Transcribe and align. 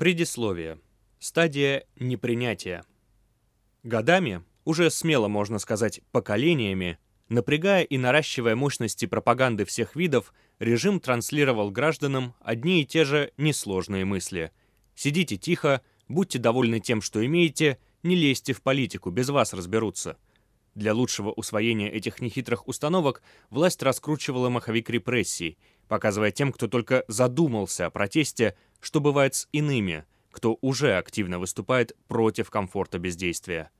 Предисловие. 0.00 0.78
Стадия 1.18 1.84
непринятия. 1.96 2.86
Годами, 3.82 4.42
уже 4.64 4.90
смело 4.90 5.28
можно 5.28 5.58
сказать 5.58 6.00
поколениями, 6.10 6.96
напрягая 7.28 7.82
и 7.82 7.98
наращивая 7.98 8.56
мощности 8.56 9.04
пропаганды 9.04 9.66
всех 9.66 9.96
видов, 9.96 10.32
режим 10.58 11.00
транслировал 11.00 11.70
гражданам 11.70 12.34
одни 12.40 12.80
и 12.80 12.86
те 12.86 13.04
же 13.04 13.32
несложные 13.36 14.06
мысли. 14.06 14.52
Сидите 14.94 15.36
тихо, 15.36 15.82
будьте 16.08 16.38
довольны 16.38 16.80
тем, 16.80 17.02
что 17.02 17.22
имеете, 17.26 17.76
не 18.02 18.16
лезьте 18.16 18.54
в 18.54 18.62
политику, 18.62 19.10
без 19.10 19.28
вас 19.28 19.52
разберутся. 19.52 20.16
Для 20.74 20.94
лучшего 20.94 21.30
усвоения 21.30 21.90
этих 21.90 22.22
нехитрых 22.22 22.66
установок 22.66 23.22
власть 23.50 23.82
раскручивала 23.82 24.48
маховик 24.48 24.88
репрессий, 24.88 25.58
показывая 25.88 26.30
тем, 26.30 26.52
кто 26.52 26.68
только 26.68 27.04
задумался 27.06 27.84
о 27.84 27.90
протесте, 27.90 28.56
что 28.80 29.00
бывает 29.00 29.34
с 29.34 29.48
иными, 29.52 30.04
кто 30.30 30.58
уже 30.60 30.96
активно 30.96 31.38
выступает 31.38 31.96
против 32.08 32.50
комфорта 32.50 32.98
бездействия. 32.98 33.70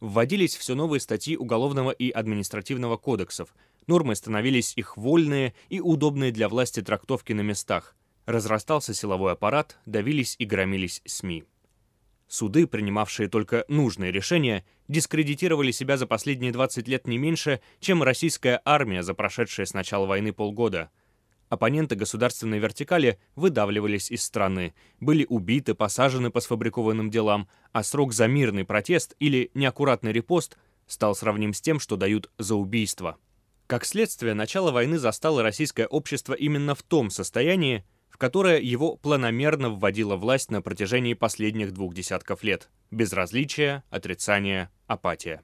Вводились 0.00 0.56
все 0.56 0.74
новые 0.74 1.00
статьи 1.00 1.36
Уголовного 1.36 1.90
и 1.90 2.10
Административного 2.10 2.96
кодексов, 2.96 3.54
нормы 3.86 4.14
становились 4.14 4.72
их 4.76 4.96
вольные 4.96 5.54
и 5.68 5.80
удобные 5.80 6.30
для 6.30 6.48
власти 6.48 6.82
трактовки 6.82 7.32
на 7.32 7.40
местах, 7.40 7.96
разрастался 8.26 8.94
силовой 8.94 9.32
аппарат, 9.32 9.78
давились 9.86 10.36
и 10.38 10.44
громились 10.44 11.02
СМИ. 11.04 11.44
Суды, 12.28 12.66
принимавшие 12.66 13.28
только 13.28 13.64
нужные 13.68 14.12
решения, 14.12 14.64
дискредитировали 14.86 15.70
себя 15.70 15.96
за 15.96 16.06
последние 16.06 16.52
20 16.52 16.86
лет 16.86 17.08
не 17.08 17.16
меньше, 17.16 17.60
чем 17.80 18.02
российская 18.02 18.60
армия 18.66 19.02
за 19.02 19.14
прошедшие 19.14 19.64
с 19.64 19.72
начала 19.72 20.06
войны 20.06 20.34
полгода. 20.34 20.90
Оппоненты 21.48 21.96
государственной 21.96 22.58
вертикали 22.58 23.18
выдавливались 23.34 24.10
из 24.10 24.22
страны, 24.22 24.74
были 25.00 25.24
убиты, 25.28 25.74
посажены 25.74 26.30
по 26.30 26.40
сфабрикованным 26.40 27.10
делам, 27.10 27.48
а 27.72 27.82
срок 27.82 28.12
за 28.12 28.26
мирный 28.26 28.64
протест 28.64 29.14
или 29.18 29.50
неаккуратный 29.54 30.12
репост 30.12 30.58
стал 30.86 31.14
сравним 31.14 31.54
с 31.54 31.60
тем, 31.60 31.80
что 31.80 31.96
дают 31.96 32.30
за 32.38 32.54
убийство. 32.54 33.16
Как 33.66 33.84
следствие, 33.84 34.34
начало 34.34 34.72
войны 34.72 34.98
застало 34.98 35.42
российское 35.42 35.86
общество 35.86 36.34
именно 36.34 36.74
в 36.74 36.82
том 36.82 37.10
состоянии, 37.10 37.84
в 38.08 38.18
которое 38.18 38.60
его 38.60 38.96
планомерно 38.96 39.70
вводила 39.70 40.16
власть 40.16 40.50
на 40.50 40.62
протяжении 40.62 41.14
последних 41.14 41.72
двух 41.72 41.94
десятков 41.94 42.42
лет. 42.42 42.70
Безразличие, 42.90 43.84
отрицание, 43.90 44.70
апатия. 44.86 45.42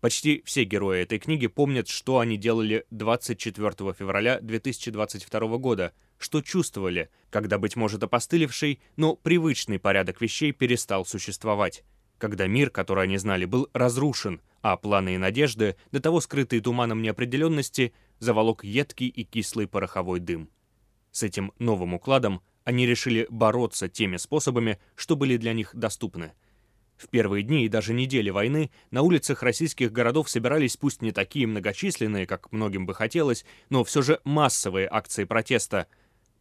Почти 0.00 0.42
все 0.46 0.64
герои 0.64 1.02
этой 1.02 1.18
книги 1.18 1.46
помнят, 1.46 1.86
что 1.86 2.20
они 2.20 2.38
делали 2.38 2.86
24 2.90 3.92
февраля 3.92 4.40
2022 4.40 5.58
года, 5.58 5.92
что 6.18 6.40
чувствовали, 6.40 7.10
когда, 7.28 7.58
быть 7.58 7.76
может, 7.76 8.02
опостылевший, 8.02 8.80
но 8.96 9.14
привычный 9.14 9.78
порядок 9.78 10.22
вещей 10.22 10.52
перестал 10.52 11.04
существовать, 11.04 11.84
когда 12.16 12.46
мир, 12.46 12.70
который 12.70 13.04
они 13.04 13.18
знали, 13.18 13.44
был 13.44 13.68
разрушен, 13.74 14.40
а 14.62 14.78
планы 14.78 15.16
и 15.16 15.18
надежды, 15.18 15.76
до 15.92 16.00
того 16.00 16.20
скрытые 16.20 16.62
туманом 16.62 17.02
неопределенности, 17.02 17.92
заволок 18.20 18.64
едкий 18.64 19.08
и 19.08 19.24
кислый 19.24 19.66
пороховой 19.66 20.20
дым. 20.20 20.48
С 21.12 21.22
этим 21.22 21.52
новым 21.58 21.92
укладом 21.92 22.40
они 22.64 22.86
решили 22.86 23.26
бороться 23.30 23.88
теми 23.88 24.16
способами, 24.16 24.78
что 24.94 25.16
были 25.16 25.36
для 25.36 25.52
них 25.52 25.74
доступны. 25.74 26.32
В 27.00 27.08
первые 27.08 27.42
дни 27.42 27.64
и 27.64 27.68
даже 27.68 27.94
недели 27.94 28.28
войны 28.28 28.70
на 28.90 29.00
улицах 29.00 29.42
российских 29.42 29.90
городов 29.90 30.28
собирались 30.28 30.76
пусть 30.76 31.00
не 31.00 31.12
такие 31.12 31.46
многочисленные, 31.46 32.26
как 32.26 32.52
многим 32.52 32.84
бы 32.84 32.92
хотелось, 32.92 33.46
но 33.70 33.84
все 33.84 34.02
же 34.02 34.20
массовые 34.24 34.86
акции 34.86 35.24
протеста. 35.24 35.86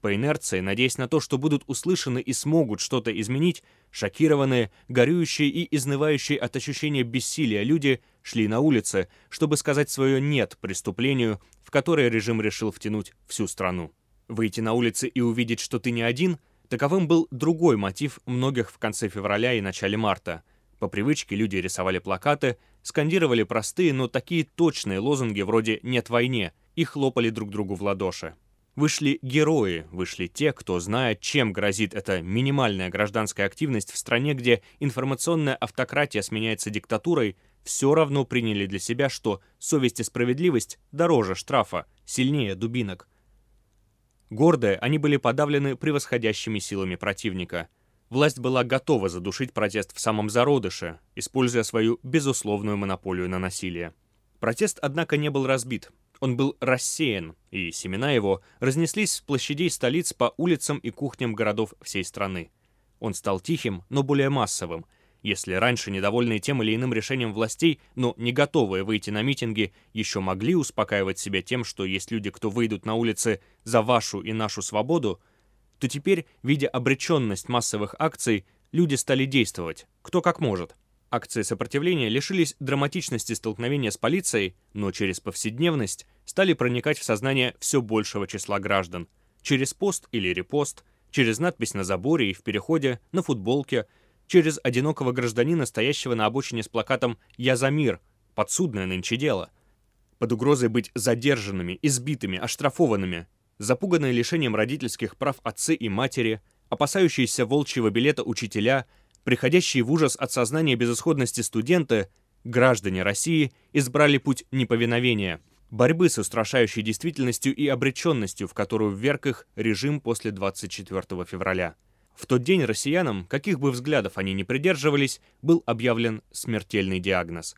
По 0.01 0.13
инерции, 0.13 0.59
надеясь 0.59 0.97
на 0.97 1.07
то, 1.07 1.21
что 1.21 1.37
будут 1.37 1.63
услышаны 1.67 2.19
и 2.19 2.33
смогут 2.33 2.81
что-то 2.81 3.09
изменить, 3.21 3.63
шокированные, 3.89 4.69
горюющие 4.89 5.47
и 5.47 5.73
изнывающие 5.73 6.37
от 6.37 6.57
ощущения 6.57 7.03
бессилия 7.03 7.63
люди 7.63 8.01
шли 8.21 8.49
на 8.49 8.59
улицы, 8.59 9.07
чтобы 9.29 9.55
сказать 9.55 9.89
свое 9.89 10.19
«нет» 10.19 10.57
преступлению, 10.59 11.39
в 11.63 11.71
которое 11.71 12.09
режим 12.09 12.41
решил 12.41 12.71
втянуть 12.71 13.13
всю 13.27 13.47
страну. 13.47 13.93
Выйти 14.27 14.59
на 14.59 14.73
улицы 14.73 15.07
и 15.07 15.21
увидеть, 15.21 15.61
что 15.61 15.79
ты 15.79 15.91
не 15.91 16.01
один, 16.01 16.37
таковым 16.67 17.07
был 17.07 17.29
другой 17.31 17.77
мотив 17.77 18.19
многих 18.25 18.71
в 18.71 18.77
конце 18.77 19.07
февраля 19.07 19.53
и 19.53 19.61
начале 19.61 19.95
марта. 19.95 20.43
По 20.79 20.87
привычке 20.87 21.35
люди 21.35 21.57
рисовали 21.57 21.99
плакаты, 21.99 22.57
скандировали 22.81 23.43
простые, 23.43 23.93
но 23.93 24.07
такие 24.07 24.45
точные 24.45 24.99
лозунги 24.99 25.41
вроде 25.41 25.79
«нет 25.83 26.09
войне» 26.09 26.53
и 26.75 26.85
хлопали 26.85 27.29
друг 27.29 27.49
другу 27.49 27.75
в 27.75 27.83
ладоши. 27.83 28.35
Вышли 28.75 29.19
герои, 29.21 29.85
вышли 29.91 30.27
те, 30.27 30.53
кто, 30.53 30.79
зная, 30.79 31.15
чем 31.15 31.51
грозит 31.51 31.93
эта 31.93 32.21
минимальная 32.21 32.89
гражданская 32.89 33.45
активность 33.45 33.91
в 33.91 33.97
стране, 33.97 34.33
где 34.33 34.61
информационная 34.79 35.55
автократия 35.55 36.21
сменяется 36.21 36.69
диктатурой, 36.69 37.35
все 37.63 37.93
равно 37.93 38.23
приняли 38.23 38.65
для 38.65 38.79
себя, 38.79 39.09
что 39.09 39.41
совесть 39.57 39.99
и 39.99 40.03
справедливость 40.03 40.79
дороже 40.93 41.35
штрафа, 41.35 41.87
сильнее 42.05 42.55
дубинок– 42.55 43.09
Гордые, 44.29 44.75
они 44.77 44.99
были 44.99 45.17
подавлены 45.17 45.75
превосходящими 45.75 46.59
силами 46.59 46.95
противника. 46.95 47.67
Власть 48.09 48.39
была 48.39 48.63
готова 48.63 49.07
задушить 49.07 49.53
протест 49.53 49.95
в 49.95 49.99
самом 49.99 50.29
зародыше, 50.29 50.99
используя 51.15 51.63
свою 51.63 51.99
безусловную 52.01 52.75
монополию 52.75 53.29
на 53.29 53.37
насилие. 53.37 53.93
Протест, 54.39 54.79
однако, 54.81 55.17
не 55.17 55.29
был 55.29 55.45
разбит. 55.45 55.91
Он 56.19 56.35
был 56.35 56.57
рассеян, 56.59 57.35
и 57.51 57.71
семена 57.71 58.11
его 58.11 58.41
разнеслись 58.59 59.13
с 59.13 59.21
площадей 59.21 59.69
столиц 59.69 60.13
по 60.13 60.33
улицам 60.37 60.79
и 60.79 60.89
кухням 60.89 61.33
городов 61.35 61.73
всей 61.81 62.03
страны. 62.03 62.51
Он 62.99 63.13
стал 63.13 63.39
тихим, 63.39 63.83
но 63.89 64.03
более 64.03 64.29
массовым– 64.29 64.85
если 65.21 65.53
раньше 65.53 65.91
недовольные 65.91 66.39
тем 66.39 66.63
или 66.63 66.75
иным 66.75 66.93
решением 66.93 67.33
властей, 67.33 67.79
но 67.95 68.13
не 68.17 68.31
готовые 68.31 68.83
выйти 68.83 69.09
на 69.09 69.21
митинги, 69.21 69.73
еще 69.91 70.21
могли 70.21 70.55
успокаивать 70.55 71.19
себя 71.19 71.41
тем, 71.41 71.63
что 71.63 71.83
есть 71.83 72.11
люди, 72.11 72.29
кто 72.29 72.49
выйдут 72.49 72.85
на 72.85 72.95
улицы 72.95 73.41
за 73.63 73.81
вашу 73.81 74.21
и 74.21 74.31
нашу 74.31 74.61
свободу, 74.61 75.19
то 75.79 75.87
теперь, 75.87 76.25
видя 76.43 76.67
обреченность 76.67 77.49
массовых 77.49 77.95
акций, 77.97 78.45
люди 78.71 78.95
стали 78.95 79.25
действовать, 79.25 79.87
кто 80.01 80.21
как 80.21 80.39
может. 80.39 80.75
Акции 81.09 81.41
сопротивления 81.41 82.09
лишились 82.09 82.55
драматичности 82.59 83.33
столкновения 83.33 83.89
с 83.89 83.97
полицией, 83.97 84.55
но 84.73 84.91
через 84.91 85.19
повседневность 85.19 86.05
стали 86.25 86.53
проникать 86.53 86.99
в 86.99 87.03
сознание 87.03 87.55
все 87.59 87.81
большего 87.81 88.27
числа 88.27 88.59
граждан. 88.59 89.07
Через 89.41 89.73
пост 89.73 90.07
или 90.11 90.29
репост, 90.29 90.83
через 91.09 91.39
надпись 91.39 91.73
на 91.73 91.83
заборе 91.83 92.29
и 92.29 92.33
в 92.33 92.43
переходе, 92.43 92.99
на 93.11 93.23
футболке– 93.23 93.87
через 94.29 94.59
одинокого 94.63 95.11
гражданина, 95.11 95.65
стоящего 95.65 96.13
на 96.13 96.27
обочине 96.27 96.63
с 96.63 96.69
плакатом 96.69 97.17
«Я 97.35 97.57
за 97.57 97.69
мир», 97.71 97.99
подсудное 98.35 98.85
нынче 98.85 99.17
дело. 99.17 99.49
Под 100.19 100.31
угрозой 100.31 100.69
быть 100.69 100.91
задержанными, 100.93 101.79
избитыми, 101.81 102.37
оштрафованными, 102.37 103.27
запуганные 103.59 104.11
лишением 104.11 104.55
родительских 104.55 105.17
прав 105.17 105.35
отцы 105.43 105.75
и 105.75 105.89
матери, 105.89 106.41
опасающиеся 106.69 107.45
волчьего 107.45 107.89
билета 107.89 108.23
учителя, 108.23 108.85
приходящие 109.23 109.83
в 109.83 109.91
ужас 109.91 110.15
от 110.15 110.31
сознания 110.31 110.75
безысходности 110.75 111.41
студенты, 111.41 112.07
граждане 112.43 113.03
России 113.03 113.51
избрали 113.73 114.17
путь 114.17 114.45
неповиновения, 114.51 115.41
борьбы 115.69 116.09
с 116.09 116.17
устрашающей 116.17 116.81
действительностью 116.81 117.55
и 117.55 117.67
обреченностью, 117.67 118.47
в 118.47 118.53
которую 118.53 118.95
вверг 118.95 119.27
их 119.27 119.47
режим 119.55 119.99
после 120.01 120.31
24 120.31 121.25
февраля. 121.25 121.75
В 122.15 122.25
тот 122.25 122.43
день 122.43 122.65
россиянам, 122.65 123.25
каких 123.25 123.59
бы 123.59 123.71
взглядов 123.71 124.17
они 124.17 124.33
ни 124.33 124.43
придерживались, 124.43 125.21
был 125.41 125.63
объявлен 125.65 126.21
смертельный 126.31 126.99
диагноз. 126.99 127.55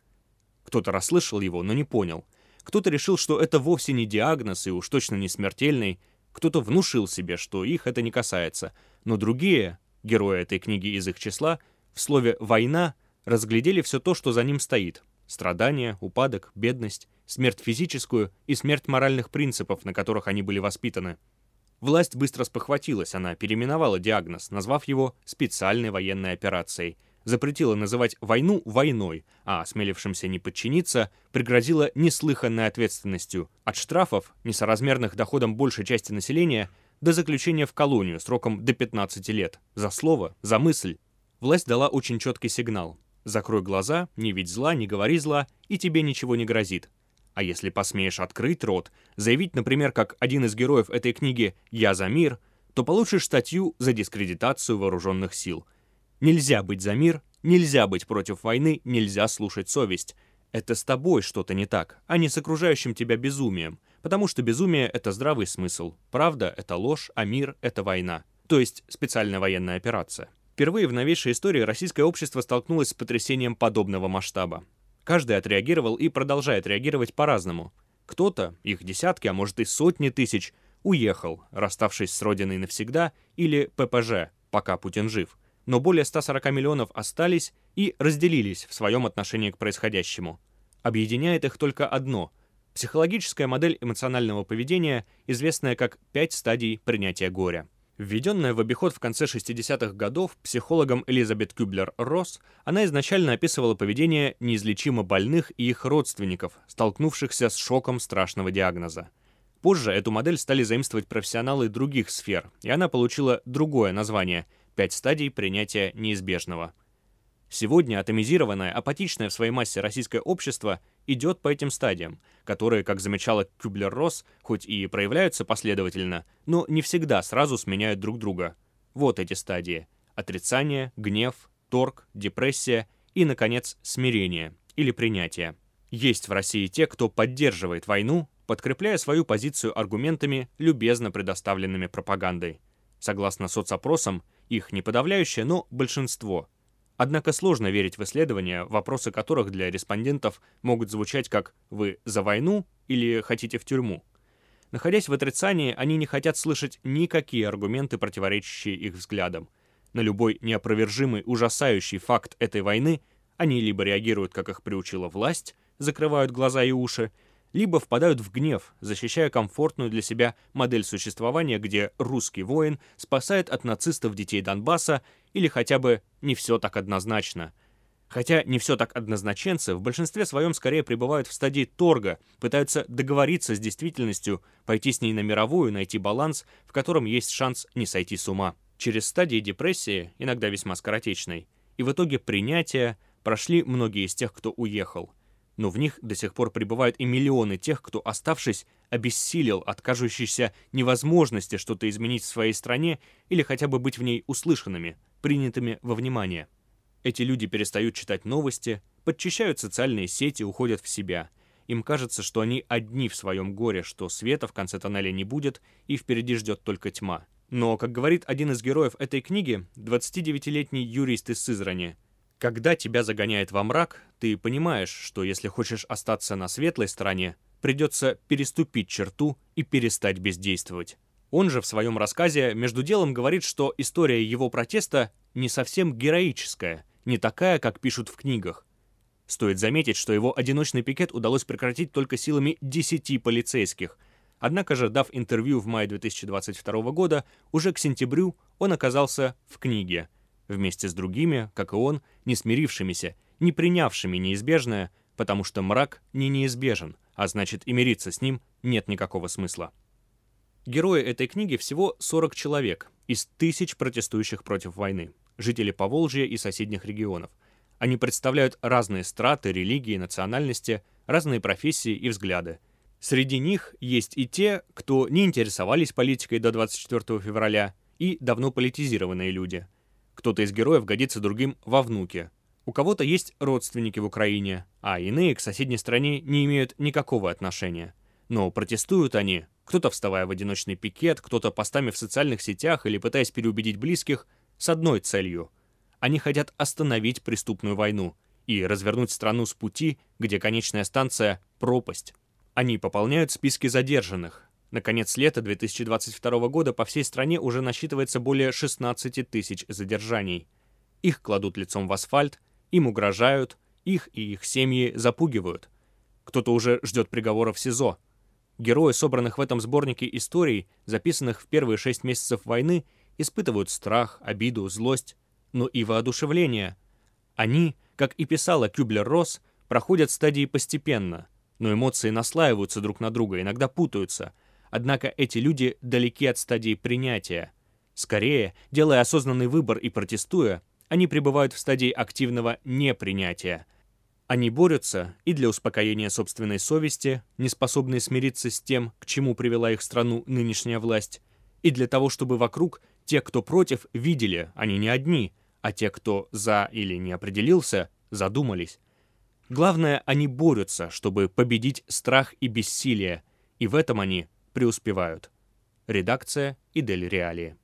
Кто-то 0.64 0.92
расслышал 0.92 1.40
его, 1.40 1.62
но 1.62 1.72
не 1.72 1.84
понял. 1.84 2.24
Кто-то 2.64 2.90
решил, 2.90 3.16
что 3.16 3.40
это 3.40 3.58
вовсе 3.58 3.92
не 3.92 4.06
диагноз 4.06 4.66
и 4.66 4.70
уж 4.70 4.88
точно 4.88 5.16
не 5.16 5.28
смертельный. 5.28 6.00
Кто-то 6.32 6.60
внушил 6.60 7.06
себе, 7.06 7.36
что 7.36 7.64
их 7.64 7.86
это 7.86 8.02
не 8.02 8.10
касается. 8.10 8.72
Но 9.04 9.16
другие, 9.16 9.78
герои 10.02 10.42
этой 10.42 10.58
книги 10.58 10.88
из 10.88 11.06
их 11.08 11.18
числа, 11.18 11.58
в 11.92 12.00
слове 12.00 12.36
«война» 12.40 12.94
разглядели 13.24 13.82
все 13.82 14.00
то, 14.00 14.14
что 14.14 14.32
за 14.32 14.42
ним 14.42 14.60
стоит. 14.60 15.02
Страдания, 15.26 15.96
упадок, 16.00 16.50
бедность, 16.54 17.08
смерть 17.26 17.60
физическую 17.60 18.32
и 18.46 18.54
смерть 18.54 18.88
моральных 18.88 19.30
принципов, 19.30 19.84
на 19.84 19.92
которых 19.92 20.28
они 20.28 20.42
были 20.42 20.58
воспитаны. 20.58 21.18
Власть 21.80 22.14
быстро 22.14 22.44
спохватилась, 22.44 23.14
она 23.14 23.34
переименовала 23.34 23.98
диагноз, 23.98 24.50
назвав 24.50 24.84
его 24.84 25.16
специальной 25.24 25.90
военной 25.90 26.32
операцией, 26.32 26.96
запретила 27.24 27.74
называть 27.74 28.16
войну 28.20 28.62
войной, 28.64 29.24
а 29.44 29.62
осмелившимся 29.62 30.28
не 30.28 30.38
подчиниться 30.38 31.10
пригрозила 31.32 31.90
неслыханной 31.94 32.66
ответственностью 32.66 33.50
от 33.64 33.76
штрафов, 33.76 34.34
несоразмерных 34.44 35.16
доходам 35.16 35.56
большей 35.56 35.84
части 35.84 36.12
населения, 36.12 36.70
до 37.00 37.12
заключения 37.12 37.66
в 37.66 37.72
колонию 37.72 38.20
сроком 38.20 38.64
до 38.64 38.72
15 38.72 39.28
лет. 39.30 39.60
За 39.74 39.90
слово, 39.90 40.36
за 40.42 40.58
мысль. 40.58 40.98
Власть 41.40 41.66
дала 41.66 41.88
очень 41.88 42.18
четкий 42.18 42.48
сигнал. 42.48 42.98
Закрой 43.24 43.62
глаза, 43.62 44.08
не 44.16 44.32
видь 44.32 44.48
зла, 44.48 44.74
не 44.74 44.86
говори 44.86 45.18
зла, 45.18 45.46
и 45.68 45.78
тебе 45.78 46.02
ничего 46.02 46.36
не 46.36 46.44
грозит. 46.44 46.90
А 47.34 47.42
если 47.42 47.70
посмеешь 47.70 48.20
открыть 48.20 48.62
рот, 48.64 48.92
заявить, 49.16 49.54
например, 49.54 49.92
как 49.92 50.16
один 50.20 50.44
из 50.44 50.54
героев 50.54 50.90
этой 50.90 51.12
книги 51.12 51.54
«Я 51.70 51.94
за 51.94 52.08
мир», 52.08 52.38
то 52.74 52.84
получишь 52.84 53.24
статью 53.24 53.74
за 53.78 53.92
дискредитацию 53.92 54.78
вооруженных 54.78 55.34
сил. 55.34 55.66
Нельзя 56.22 56.62
быть 56.62 56.82
за 56.82 56.94
мир, 56.94 57.20
нельзя 57.42 57.88
быть 57.88 58.06
против 58.06 58.44
войны, 58.44 58.80
нельзя 58.84 59.26
слушать 59.26 59.68
совесть. 59.68 60.14
Это 60.52 60.76
с 60.76 60.84
тобой 60.84 61.20
что-то 61.20 61.52
не 61.52 61.66
так, 61.66 61.98
а 62.06 62.16
не 62.16 62.28
с 62.28 62.38
окружающим 62.38 62.94
тебя 62.94 63.16
безумием, 63.16 63.80
потому 64.02 64.28
что 64.28 64.40
безумие— 64.40 64.86
это 64.94 65.10
здравый 65.10 65.48
смысл, 65.48 65.96
правда— 66.12 66.54
это 66.56 66.76
ложь, 66.76 67.10
а 67.16 67.24
мир— 67.24 67.56
это 67.60 67.82
война, 67.82 68.22
то 68.46 68.60
есть 68.60 68.84
специальная 68.86 69.40
военная 69.40 69.76
операция. 69.76 70.28
Впервые 70.52 70.86
в 70.86 70.92
новейшей 70.92 71.32
истории 71.32 71.62
российское 71.62 72.04
общество 72.04 72.40
столкнулось 72.40 72.90
с 72.90 72.94
потрясением 72.94 73.56
подобного 73.56 74.06
масштаба. 74.06 74.64
Каждый 75.02 75.36
отреагировал 75.36 75.96
и 75.96 76.08
продолжает 76.08 76.68
реагировать 76.68 77.14
по-разному. 77.14 77.72
Кто-то, 78.06 78.54
их 78.62 78.84
десятки, 78.84 79.26
а 79.26 79.32
может 79.32 79.58
и 79.58 79.64
сотни 79.64 80.10
тысяч, 80.10 80.54
уехал, 80.84 81.42
расставшись 81.50 82.14
с 82.14 82.22
родиной 82.22 82.58
навсегда, 82.58 83.10
или 83.34 83.72
ППЖ, 83.74 84.30
пока 84.52 84.76
Путин 84.76 85.08
жив. 85.08 85.36
Но 85.66 85.80
более 85.80 86.04
140 86.04 86.44
миллионов 86.52 86.90
остались 86.94 87.52
и 87.76 87.94
разделились 87.98 88.66
в 88.68 88.74
своем 88.74 89.06
отношении 89.06 89.50
к 89.50 89.58
происходящему. 89.58 90.40
Объединяет 90.82 91.44
их 91.44 91.58
только 91.58 91.86
одно– 91.86 92.32
психологическая 92.74 93.46
модель 93.46 93.78
эмоционального 93.80 94.44
поведения, 94.44 95.06
известная 95.26 95.76
как 95.76 95.98
«пять 96.12 96.32
стадий 96.32 96.80
принятия 96.84 97.30
горя». 97.30 97.68
Введенная 97.98 98.54
в 98.54 98.60
обиход 98.60 98.94
в 98.94 98.98
конце 98.98 99.26
60-х 99.26 99.92
годов 99.92 100.36
психологом 100.42 101.04
Элизабет 101.06 101.52
Кюблер-Росс, 101.52 102.40
она 102.64 102.84
изначально 102.86 103.34
описывала 103.34 103.74
поведение 103.74 104.34
неизлечимо 104.40 105.02
больных 105.02 105.52
и 105.56 105.68
их 105.68 105.84
родственников, 105.84 106.54
столкнувшихся 106.66 107.50
с 107.50 107.56
шоком 107.56 108.00
страшного 108.00 108.50
диагноза. 108.50 109.10
Позже 109.60 109.92
эту 109.92 110.10
модель 110.10 110.38
стали 110.38 110.64
заимствовать 110.64 111.06
профессионалы 111.06 111.68
других 111.68 112.10
сфер, 112.10 112.50
и 112.62 112.70
она 112.70 112.88
получила 112.88 113.42
другое 113.44 113.92
название– 113.92 114.46
«Пять 114.74 114.92
стадий 114.92 115.30
принятия 115.30 115.92
неизбежного». 115.94 116.74
Сегодня 117.48 118.00
атомизированное, 118.00 118.72
апатичное 118.72 119.28
в 119.28 119.32
своей 119.34 119.50
массе 119.50 119.82
российское 119.82 120.20
общество 120.20 120.80
идет 121.06 121.42
по 121.42 121.48
этим 121.48 121.70
стадиям, 121.70 122.18
которые, 122.44 122.82
как 122.82 122.98
замечала 122.98 123.46
Кюблер-Росс, 123.62 124.24
хоть 124.40 124.64
и 124.64 124.86
проявляются 124.86 125.44
последовательно, 125.44 126.24
но 126.46 126.64
не 126.68 126.80
всегда 126.80 127.22
сразу 127.22 127.58
сменяют 127.58 128.00
друг 128.00 128.18
друга. 128.18 128.56
Вот 128.94 129.18
эти 129.18 129.34
стадии. 129.34 129.86
Отрицание, 130.14 130.92
гнев, 130.96 131.50
торг, 131.68 132.08
депрессия 132.14 132.88
и, 133.12 133.26
наконец, 133.26 133.76
смирение 133.82 134.54
или 134.76 134.90
принятие. 134.90 135.54
Есть 135.90 136.28
в 136.28 136.32
России 136.32 136.68
те, 136.68 136.86
кто 136.86 137.10
поддерживает 137.10 137.86
войну, 137.86 138.30
подкрепляя 138.46 138.96
свою 138.96 139.26
позицию 139.26 139.78
аргументами, 139.78 140.48
любезно 140.56 141.10
предоставленными 141.10 141.86
пропагандой. 141.86 142.60
Согласно 142.98 143.48
соцопросам, 143.48 144.22
их 144.56 144.72
не 144.72 144.82
подавляющее, 144.82 145.44
но 145.44 145.66
большинство. 145.70 146.48
Однако 146.96 147.32
сложно 147.32 147.68
верить 147.68 147.98
в 147.98 148.02
исследования, 148.04 148.64
вопросы 148.64 149.10
которых 149.10 149.50
для 149.50 149.70
респондентов 149.70 150.40
могут 150.60 150.90
звучать 150.90 151.28
как 151.28 151.54
«Вы 151.70 151.98
за 152.04 152.22
войну?» 152.22 152.66
или 152.86 153.22
«Хотите 153.22 153.58
в 153.58 153.64
тюрьму?». 153.64 154.04
Находясь 154.70 155.08
в 155.08 155.12
отрицании, 155.12 155.74
они 155.76 155.96
не 155.96 156.06
хотят 156.06 156.36
слышать 156.36 156.80
никакие 156.82 157.48
аргументы, 157.48 157.98
противоречащие 157.98 158.76
их 158.76 158.94
взглядам. 158.94 159.48
На 159.92 160.00
любой 160.00 160.38
неопровержимый, 160.40 161.22
ужасающий 161.26 161.98
факт 161.98 162.36
этой 162.38 162.62
войны 162.62 163.02
они 163.36 163.60
либо 163.60 163.82
реагируют, 163.82 164.32
как 164.32 164.48
их 164.48 164.62
приучила 164.62 165.08
власть, 165.08 165.56
закрывают 165.78 166.30
глаза 166.30 166.62
и 166.62 166.70
уши, 166.70 167.10
либо 167.52 167.78
впадают 167.80 168.20
в 168.20 168.30
гнев, 168.30 168.74
защищая 168.80 169.30
комфортную 169.30 169.90
для 169.90 170.02
себя 170.02 170.34
модель 170.52 170.84
существования, 170.84 171.58
где 171.58 171.92
русский 171.98 172.42
воин 172.42 172.78
спасает 172.96 173.50
от 173.50 173.64
нацистов 173.64 174.14
детей 174.14 174.40
Донбасса 174.40 175.02
или 175.32 175.48
хотя 175.48 175.78
бы 175.78 176.02
не 176.20 176.34
все 176.34 176.58
так 176.58 176.76
однозначно. 176.76 177.52
Хотя 178.08 178.42
не 178.44 178.58
все 178.58 178.76
так 178.76 178.94
однозначенцы 178.94 179.74
в 179.74 179.80
большинстве 179.80 180.26
своем 180.26 180.52
скорее 180.52 180.82
пребывают 180.82 181.26
в 181.26 181.32
стадии 181.32 181.64
торга, 181.64 182.18
пытаются 182.40 182.84
договориться 182.86 183.54
с 183.54 183.58
действительностью, 183.58 184.42
пойти 184.66 184.92
с 184.92 185.00
ней 185.00 185.14
на 185.14 185.20
мировую, 185.20 185.72
найти 185.72 185.96
баланс, 185.96 186.44
в 186.66 186.72
котором 186.72 187.06
есть 187.06 187.30
шанс 187.30 187.66
не 187.74 187.86
сойти 187.86 188.18
с 188.18 188.28
ума. 188.28 188.54
Через 188.76 189.06
стадии 189.06 189.40
депрессии, 189.40 190.12
иногда 190.18 190.50
весьма 190.50 190.74
скоротечной, 190.74 191.48
и 191.78 191.82
в 191.82 191.92
итоге 191.92 192.18
принятия 192.18 192.98
прошли 193.22 193.62
многие 193.62 194.04
из 194.04 194.14
тех, 194.14 194.32
кто 194.32 194.50
уехал– 194.50 195.10
но 195.56 195.70
в 195.70 195.78
них 195.78 195.98
до 196.02 196.14
сих 196.14 196.34
пор 196.34 196.50
пребывают 196.50 196.96
и 196.98 197.04
миллионы 197.04 197.56
тех, 197.56 197.82
кто, 197.82 198.00
оставшись, 198.04 198.66
обессилел 198.90 199.58
от 199.58 199.80
кажущейся 199.80 200.52
невозможности 200.72 201.56
что-то 201.56 201.88
изменить 201.88 202.22
в 202.22 202.26
своей 202.26 202.52
стране 202.52 203.00
или 203.28 203.42
хотя 203.42 203.68
бы 203.68 203.78
быть 203.78 203.98
в 203.98 204.02
ней 204.02 204.24
услышанными, 204.26 204.96
принятыми 205.20 205.78
во 205.82 205.94
внимание. 205.94 206.48
Эти 207.02 207.22
люди 207.22 207.46
перестают 207.46 207.94
читать 207.94 208.24
новости, 208.24 208.82
подчищают 209.04 209.58
социальные 209.58 210.08
сети, 210.08 210.42
уходят 210.42 210.80
в 210.80 210.88
себя. 210.88 211.30
Им 211.66 211.82
кажется, 211.82 212.22
что 212.22 212.40
они 212.40 212.64
одни 212.68 213.08
в 213.08 213.16
своем 213.16 213.54
горе, 213.54 213.82
что 213.82 214.08
света 214.08 214.46
в 214.46 214.52
конце 214.52 214.78
тоннеля 214.78 215.10
не 215.10 215.24
будет 215.24 215.60
и 215.86 215.96
впереди 215.96 216.36
ждет 216.36 216.62
только 216.62 216.90
тьма. 216.90 217.26
Но, 217.50 217.76
как 217.76 217.92
говорит 217.92 218.24
один 218.26 218.52
из 218.52 218.62
героев 218.62 218.94
этой 218.98 219.20
книги, 219.20 219.66
29-летний 219.76 220.84
юрист 220.84 221.30
из 221.30 221.42
Сызрани, 221.42 221.96
когда 222.42 222.74
тебя 222.74 223.04
загоняет 223.04 223.52
во 223.52 223.62
мрак, 223.62 224.02
ты 224.18 224.36
понимаешь, 224.36 224.90
что 224.90 225.22
если 225.22 225.46
хочешь 225.46 225.86
остаться 225.88 226.34
на 226.34 226.48
светлой 226.48 226.88
стороне, 226.88 227.36
придется 227.60 228.18
переступить 228.26 228.88
черту 228.88 229.38
и 229.54 229.62
перестать 229.62 230.18
бездействовать. 230.18 230.98
Он 231.30 231.50
же 231.50 231.60
в 231.60 231.66
своем 231.66 231.98
рассказе 231.98 232.52
между 232.54 232.82
делом 232.82 233.14
говорит, 233.14 233.44
что 233.44 233.72
история 233.78 234.24
его 234.24 234.50
протеста 234.50 235.12
не 235.34 235.48
совсем 235.48 235.96
героическая, 235.96 236.84
не 237.04 237.16
такая, 237.16 237.60
как 237.60 237.78
пишут 237.78 238.08
в 238.08 238.16
книгах. 238.16 238.66
Стоит 239.28 239.60
заметить, 239.60 239.96
что 239.96 240.12
его 240.12 240.36
одиночный 240.36 240.82
пикет 240.82 241.12
удалось 241.12 241.44
прекратить 241.44 241.92
только 241.92 242.16
силами 242.16 242.58
10 242.60 243.22
полицейских. 243.22 243.96
Однако 244.40 244.74
же, 244.74 244.88
дав 244.88 245.06
интервью 245.12 245.60
в 245.60 245.66
мае 245.66 245.86
2022 245.86 246.90
года, 246.90 247.24
уже 247.52 247.72
к 247.72 247.78
сентябрю 247.78 248.36
он 248.58 248.72
оказался 248.72 249.36
в 249.46 249.58
книге– 249.58 250.08
вместе 250.52 250.88
с 250.88 250.94
другими, 250.94 251.50
как 251.54 251.72
и 251.72 251.76
он, 251.76 252.02
не 252.24 252.36
смирившимися, 252.36 253.14
не 253.40 253.52
принявшими 253.52 254.16
неизбежное, 254.18 254.90
потому 255.16 255.44
что 255.44 255.62
мрак 255.62 256.02
не 256.12 256.28
неизбежен, 256.28 256.96
а 257.14 257.28
значит 257.28 257.62
и 257.66 257.72
мириться 257.72 258.10
с 258.10 258.20
ним 258.20 258.40
нет 258.62 258.88
никакого 258.88 259.26
смысла. 259.26 259.72
Герои 260.64 261.02
этой 261.02 261.26
книги 261.26 261.56
всего 261.56 261.96
40 261.98 262.34
человек 262.34 262.90
из 263.08 263.26
тысяч 263.36 263.76
протестующих 263.76 264.44
против 264.44 264.76
войны, 264.76 265.12
жители 265.36 265.72
Поволжья 265.72 266.24
и 266.24 266.36
соседних 266.36 266.84
регионов. 266.84 267.30
Они 267.78 267.96
представляют 267.96 268.58
разные 268.62 269.02
страты, 269.02 269.50
религии, 269.50 269.96
национальности, 269.96 270.82
разные 271.06 271.40
профессии 271.40 271.94
и 271.94 272.08
взгляды. 272.08 272.60
Среди 273.00 273.38
них 273.40 273.74
есть 273.80 274.16
и 274.16 274.28
те, 274.28 274.62
кто 274.74 275.08
не 275.08 275.24
интересовались 275.24 275.92
политикой 275.92 276.38
до 276.38 276.52
24 276.52 277.18
февраля, 277.18 277.74
и 277.98 278.18
давно 278.20 278.52
политизированные 278.52 279.32
люди– 279.32 279.66
кто-то 280.22 280.42
из 280.42 280.52
героев 280.52 280.84
годится 280.84 281.18
другим 281.18 281.56
во 281.64 281.82
внуке. 281.82 282.30
У 282.64 282.70
кого-то 282.70 283.02
есть 283.02 283.34
родственники 283.40 283.98
в 283.98 284.04
Украине, 284.04 284.66
а 284.80 285.00
иные 285.00 285.34
к 285.34 285.40
соседней 285.40 285.78
стране 285.78 286.20
не 286.20 286.44
имеют 286.44 286.78
никакого 286.78 287.28
отношения. 287.28 287.92
Но 288.28 288.52
протестуют 288.52 289.16
они, 289.16 289.46
кто-то 289.64 289.90
вставая 289.90 290.24
в 290.26 290.30
одиночный 290.30 290.76
пикет, 290.76 291.20
кто-то 291.20 291.50
постами 291.50 291.90
в 291.90 291.98
социальных 291.98 292.40
сетях 292.40 292.86
или 292.86 292.98
пытаясь 292.98 293.32
переубедить 293.32 293.78
близких, 293.78 294.28
с 294.58 294.68
одной 294.68 295.00
целью. 295.00 295.50
Они 295.98 296.20
хотят 296.20 296.54
остановить 296.56 297.22
преступную 297.22 297.74
войну 297.74 298.14
и 298.46 298.64
развернуть 298.64 299.10
страну 299.10 299.44
с 299.44 299.54
пути, 299.54 299.98
где 300.20 300.38
конечная 300.38 300.84
станция– 300.84 301.42
пропасть. 301.58 302.14
Они 302.54 302.78
пополняют 302.78 303.32
списки 303.32 303.66
задержанных, 303.66 304.48
Наконец, 304.72 305.18
лета 305.18 305.42
2022 305.42 306.48
года 306.48 306.72
по 306.72 306.86
всей 306.86 307.04
стране 307.04 307.38
уже 307.38 307.60
насчитывается 307.60 308.20
более 308.20 308.52
16 308.52 309.28
тысяч 309.28 309.66
задержаний. 309.68 310.48
Их 311.02 311.20
кладут 311.20 311.58
лицом 311.58 311.86
в 311.86 311.92
асфальт, 311.92 312.40
им 312.70 312.86
угрожают, 312.86 313.58
их 313.84 314.08
и 314.14 314.32
их 314.32 314.46
семьи 314.46 314.92
запугивают. 314.96 315.68
Кто-то 316.24 316.54
уже 316.54 316.80
ждет 316.82 317.10
приговора 317.10 317.52
в 317.52 317.58
СИЗО. 317.58 317.98
Герои, 318.56 318.92
собранных 318.92 319.36
в 319.36 319.42
этом 319.42 319.60
сборнике 319.60 320.08
историй, 320.10 320.66
записанных 320.86 321.42
в 321.42 321.46
первые 321.48 321.76
шесть 321.76 322.02
месяцев 322.02 322.40
войны, 322.46 322.86
испытывают 323.18 323.68
страх, 323.68 324.20
обиду, 324.22 324.66
злость, 324.70 325.16
но 325.52 325.66
и 325.66 325.84
воодушевление. 325.84 326.78
Они, 327.36 327.76
как 327.96 328.14
и 328.14 328.24
писала 328.24 328.70
Кюблер-Росс, 328.70 329.42
проходят 329.68 330.10
стадии 330.10 330.46
постепенно, 330.46 331.26
но 331.58 331.70
эмоции 331.70 332.08
наслаиваются 332.08 332.80
друг 332.80 333.00
на 333.00 333.10
друга, 333.10 333.38
иногда 333.38 333.68
путаются– 333.68 334.32
Однако 334.72 335.12
эти 335.18 335.36
люди 335.36 335.76
далеки 335.82 336.24
от 336.24 336.38
стадии 336.38 336.72
принятия. 336.74 337.52
Скорее, 337.92 338.54
делая 338.70 339.02
осознанный 339.02 339.46
выбор 339.46 339.76
и 339.76 339.90
протестуя, 339.90 340.62
они 340.88 341.06
пребывают 341.06 341.52
в 341.52 341.58
стадии 341.58 341.90
активного 341.90 342.56
непринятия. 342.64 343.66
Они 344.28 344.48
борются 344.48 345.14
и 345.26 345.34
для 345.34 345.50
успокоения 345.50 346.08
собственной 346.08 346.58
совести, 346.58 347.22
не 347.36 347.50
способные 347.50 348.00
смириться 348.00 348.50
с 348.50 348.62
тем, 348.62 348.94
к 348.98 349.04
чему 349.04 349.34
привела 349.34 349.70
их 349.70 349.82
страну 349.82 350.24
нынешняя 350.26 350.78
власть, 350.78 351.20
И 351.62 351.70
для 351.70 351.86
того, 351.86 352.08
чтобы 352.08 352.38
вокруг 352.38 352.80
те, 353.04 353.20
кто 353.20 353.42
против, 353.42 353.84
видели, 353.92 354.50
они 354.54 354.78
не 354.78 354.88
одни, 354.88 355.34
а 355.60 355.72
те, 355.72 355.90
кто 355.90 356.30
за 356.32 356.70
или 356.72 356.96
не 356.96 357.12
определился, 357.12 357.90
задумались. 358.10 358.80
Главное, 359.50 360.02
они 360.06 360.28
борются, 360.28 360.88
чтобы 360.88 361.28
победить 361.28 361.84
страх 361.88 362.34
и 362.40 362.48
бессилие, 362.48 363.22
и 363.58 363.66
в 363.66 363.74
этом 363.74 364.00
они 364.00 364.28
преуспевают. 364.52 365.30
Редакция 365.86 366.56
и 366.72 366.80
Дель 366.80 367.08
Реалии. 367.08 367.56